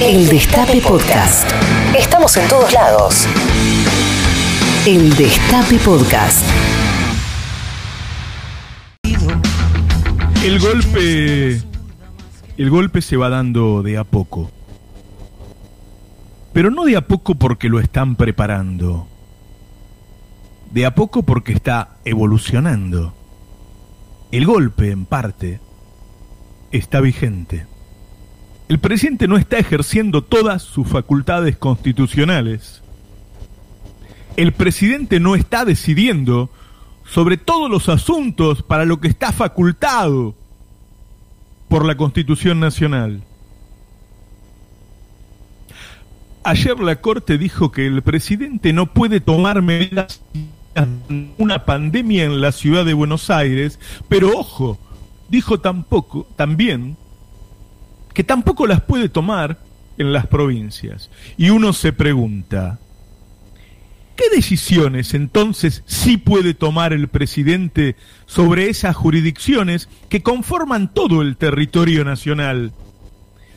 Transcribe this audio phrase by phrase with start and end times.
[0.00, 1.50] El Destape Podcast.
[1.98, 3.26] Estamos en todos lados.
[4.86, 6.44] El Destape Podcast.
[10.44, 11.60] El golpe.
[12.56, 14.52] El golpe se va dando de a poco.
[16.52, 19.08] Pero no de a poco porque lo están preparando.
[20.70, 23.14] De a poco porque está evolucionando.
[24.30, 25.60] El golpe, en parte,
[26.70, 27.66] está vigente.
[28.68, 32.82] El presidente no está ejerciendo todas sus facultades constitucionales.
[34.36, 36.50] El presidente no está decidiendo
[37.04, 40.34] sobre todos los asuntos para lo que está facultado
[41.68, 43.22] por la Constitución Nacional.
[46.44, 50.22] Ayer la Corte dijo que el presidente no puede tomar medidas
[51.38, 54.78] una pandemia en la ciudad de Buenos Aires, pero ojo,
[55.28, 56.96] dijo tampoco, también,
[58.18, 59.58] que tampoco las puede tomar
[59.96, 61.08] en las provincias.
[61.36, 62.80] Y uno se pregunta,
[64.16, 67.94] ¿qué decisiones entonces sí puede tomar el presidente
[68.26, 72.72] sobre esas jurisdicciones que conforman todo el territorio nacional?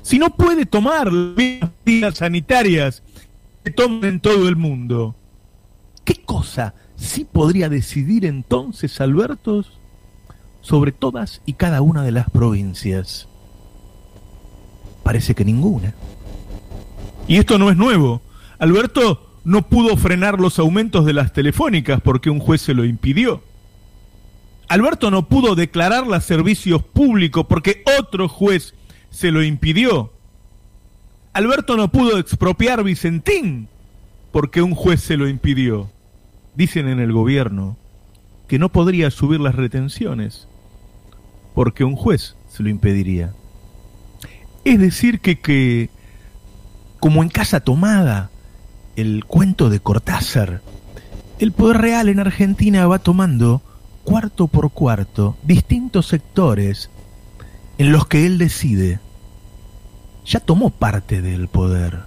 [0.03, 3.02] Si no puede tomar las medidas sanitarias
[3.63, 5.16] que toman en todo el mundo,
[6.05, 9.66] ¿qué cosa sí podría decidir entonces Alberto
[10.61, 13.28] sobre todas y cada una de las provincias?
[15.11, 15.93] Parece que ninguna.
[17.27, 18.21] Y esto no es nuevo.
[18.59, 23.43] Alberto no pudo frenar los aumentos de las telefónicas porque un juez se lo impidió.
[24.69, 28.73] Alberto no pudo declarar los servicios públicos porque otro juez
[29.09, 30.13] se lo impidió.
[31.33, 33.67] Alberto no pudo expropiar Vicentín
[34.31, 35.89] porque un juez se lo impidió.
[36.55, 37.75] Dicen en el gobierno
[38.47, 40.47] que no podría subir las retenciones
[41.53, 43.33] porque un juez se lo impediría.
[44.63, 45.89] Es decir, que, que
[46.99, 48.29] como en casa tomada,
[48.95, 50.61] el cuento de Cortázar,
[51.39, 53.61] el poder real en Argentina va tomando
[54.03, 56.89] cuarto por cuarto distintos sectores
[57.77, 59.00] en los que él decide.
[60.25, 62.01] Ya tomó parte del poder.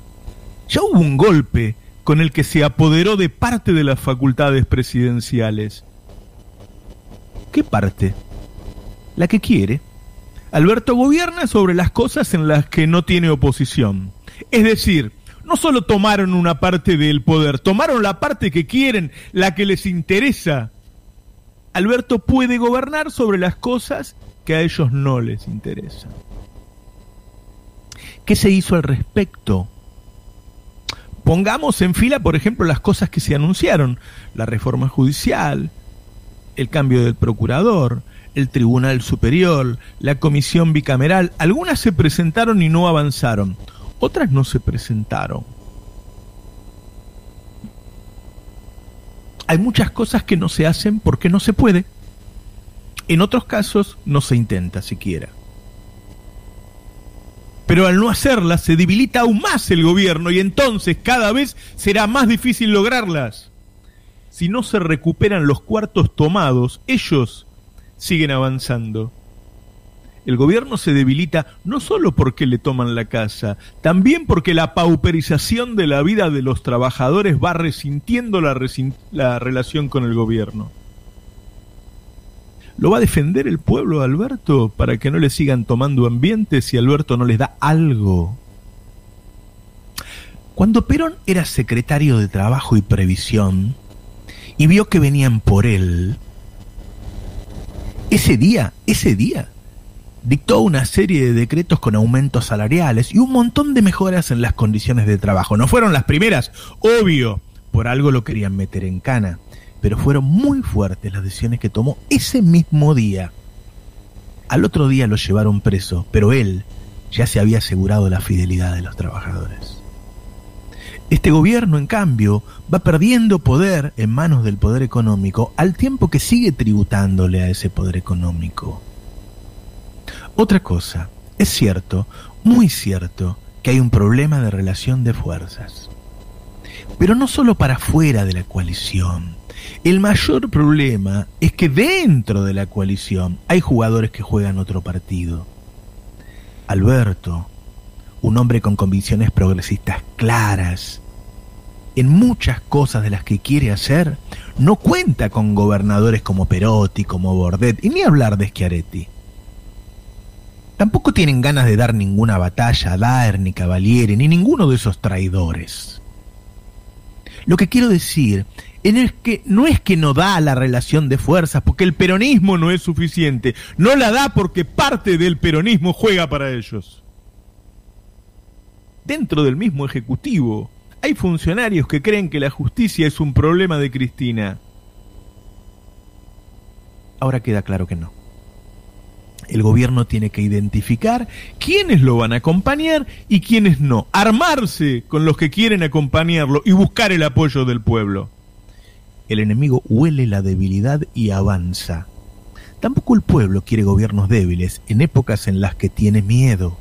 [0.69, 5.85] Ya hubo un golpe con el que se apoderó de parte de las facultades presidenciales.
[7.51, 8.15] ¿Qué parte?
[9.17, 9.81] La que quiere.
[10.55, 14.13] Alberto gobierna sobre las cosas en las que no tiene oposición.
[14.53, 15.11] Es decir,
[15.45, 19.85] no solo tomaron una parte del poder, tomaron la parte que quieren, la que les
[19.85, 20.71] interesa.
[21.73, 24.15] Alberto puede gobernar sobre las cosas
[24.45, 26.13] que a ellos no les interesan.
[28.25, 29.69] ¿Qué se hizo al respecto?
[31.25, 33.99] Pongamos en fila, por ejemplo, las cosas que se anunciaron.
[34.37, 35.73] La reforma judicial,
[36.55, 38.05] el cambio del procurador,
[38.35, 41.33] el Tribunal Superior, la Comisión Bicameral.
[41.39, 43.57] Algunas se presentaron y no avanzaron,
[44.01, 45.45] otras no se presentaron.
[49.47, 51.85] Hay muchas cosas que no se hacen porque no se puede.
[53.09, 55.29] En otros casos no se intenta siquiera.
[57.67, 62.07] Pero al no hacerlas se debilita aún más el gobierno y entonces cada vez será
[62.07, 63.51] más difícil lograrlas.
[64.31, 67.47] Si no se recuperan los cuartos tomados, ellos
[67.97, 69.13] siguen avanzando.
[70.27, 75.77] El gobierno se debilita no solo porque le toman la casa, también porque la pauperización
[75.77, 78.59] de la vida de los trabajadores va resintiendo la,
[79.13, 80.71] la relación con el gobierno.
[82.77, 86.77] ¿Lo va a defender el pueblo, Alberto, para que no le sigan tomando ambiente si
[86.77, 88.37] Alberto no les da algo?
[90.55, 93.75] Cuando Perón era secretario de Trabajo y Previsión
[94.57, 96.17] y vio que venían por él,
[98.15, 99.49] ese día, ese día,
[100.23, 104.53] dictó una serie de decretos con aumentos salariales y un montón de mejoras en las
[104.53, 105.57] condiciones de trabajo.
[105.57, 107.41] No fueron las primeras, obvio,
[107.73, 109.41] por algo lo querían meter en cana,
[109.81, 113.33] pero fueron muy fuertes las decisiones que tomó ese mismo día.
[114.49, 116.65] Al otro día lo llevaron preso, pero él
[117.11, 119.74] ya se había asegurado la fidelidad de los trabajadores.
[121.15, 122.43] Este gobierno, en cambio,
[122.75, 127.71] va perdiendo poder en manos del poder económico al tiempo que sigue tributándole a ese
[127.71, 128.83] poder económico.
[130.35, 132.09] Otra cosa, es cierto,
[132.43, 135.89] muy cierto, que hay un problema de relación de fuerzas.
[136.99, 139.37] Pero no solo para fuera de la coalición.
[139.85, 145.47] El mayor problema es que dentro de la coalición hay jugadores que juegan otro partido.
[146.67, 147.47] Alberto,
[148.21, 151.03] un hombre con convicciones progresistas claras,
[151.97, 154.17] en muchas cosas de las que quiere hacer,
[154.59, 159.09] no cuenta con gobernadores como Perotti, como Bordet, y ni hablar de Schiaretti.
[160.77, 165.01] Tampoco tienen ganas de dar ninguna batalla a Daer ni Cavaliere ni ninguno de esos
[165.01, 166.03] traidores.
[167.47, 168.47] Lo que quiero decir
[168.83, 172.71] es que no es que no da la relación de fuerzas, porque el peronismo no
[172.71, 177.03] es suficiente, no la da porque parte del peronismo juega para ellos.
[179.05, 180.71] Dentro del mismo Ejecutivo
[181.05, 184.59] hay funcionarios que creen que la justicia es un problema de Cristina.
[187.21, 188.11] Ahora queda claro que no.
[189.49, 191.29] El gobierno tiene que identificar
[191.59, 194.07] quiénes lo van a acompañar y quiénes no.
[194.13, 198.31] Armarse con los que quieren acompañarlo y buscar el apoyo del pueblo.
[199.29, 202.07] El enemigo huele la debilidad y avanza.
[202.81, 206.79] Tampoco el pueblo quiere gobiernos débiles en épocas en las que tiene miedo.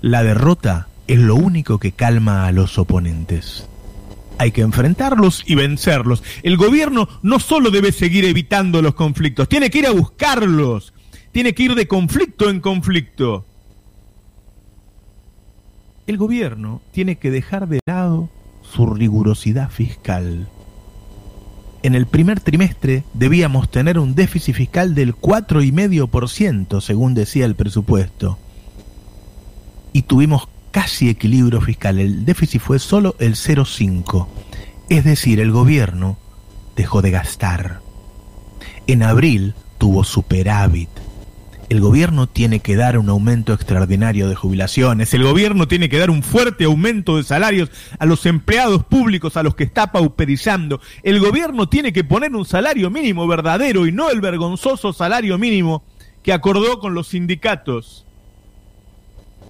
[0.00, 3.68] La derrota es lo único que calma a los oponentes.
[4.38, 6.22] Hay que enfrentarlos y vencerlos.
[6.42, 10.92] El gobierno no solo debe seguir evitando los conflictos, tiene que ir a buscarlos.
[11.32, 13.44] Tiene que ir de conflicto en conflicto.
[16.06, 18.28] El gobierno tiene que dejar de lado
[18.62, 20.48] su rigurosidad fiscal.
[21.82, 28.38] En el primer trimestre debíamos tener un déficit fiscal del 4,5%, según decía el presupuesto
[29.94, 32.00] y tuvimos casi equilibrio fiscal.
[32.00, 34.26] El déficit fue solo el 0,5.
[34.88, 36.18] Es decir, el gobierno
[36.74, 37.80] dejó de gastar.
[38.88, 40.88] En abril tuvo superávit.
[41.68, 45.14] El gobierno tiene que dar un aumento extraordinario de jubilaciones.
[45.14, 47.70] El gobierno tiene que dar un fuerte aumento de salarios
[48.00, 50.80] a los empleados públicos a los que está pauperizando.
[51.04, 55.84] El gobierno tiene que poner un salario mínimo verdadero y no el vergonzoso salario mínimo
[56.24, 58.03] que acordó con los sindicatos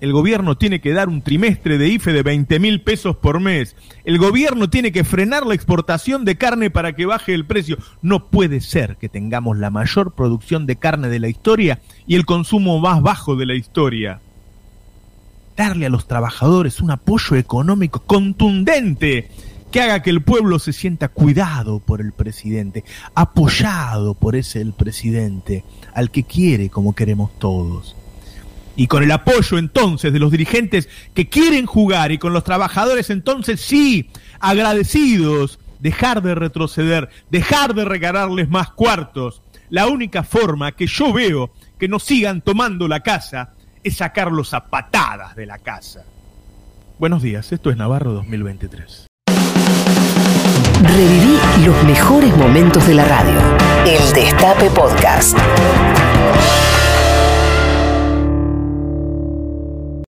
[0.04, 3.74] el gobierno tiene que dar un trimestre de IFE de 20 mil pesos por mes.
[4.04, 7.78] El gobierno tiene que frenar la exportación de carne para que baje el precio.
[8.02, 12.26] No puede ser que tengamos la mayor producción de carne de la historia y el
[12.26, 14.20] consumo más bajo de la historia.
[15.56, 19.30] Darle a los trabajadores un apoyo económico contundente
[19.72, 22.84] que haga que el pueblo se sienta cuidado por el presidente,
[23.14, 25.64] apoyado por ese el presidente,
[25.94, 27.96] al que quiere como queremos todos
[28.76, 33.10] y con el apoyo entonces de los dirigentes que quieren jugar y con los trabajadores
[33.10, 34.10] entonces sí,
[34.40, 39.42] agradecidos, dejar de retroceder, dejar de regalarles más cuartos.
[39.70, 44.66] La única forma que yo veo que no sigan tomando la casa es sacarlos a
[44.66, 46.04] patadas de la casa.
[46.98, 49.06] Buenos días, esto es Navarro 2023.
[50.82, 53.40] Reviví los mejores momentos de la radio.
[53.86, 55.36] El Destape Podcast.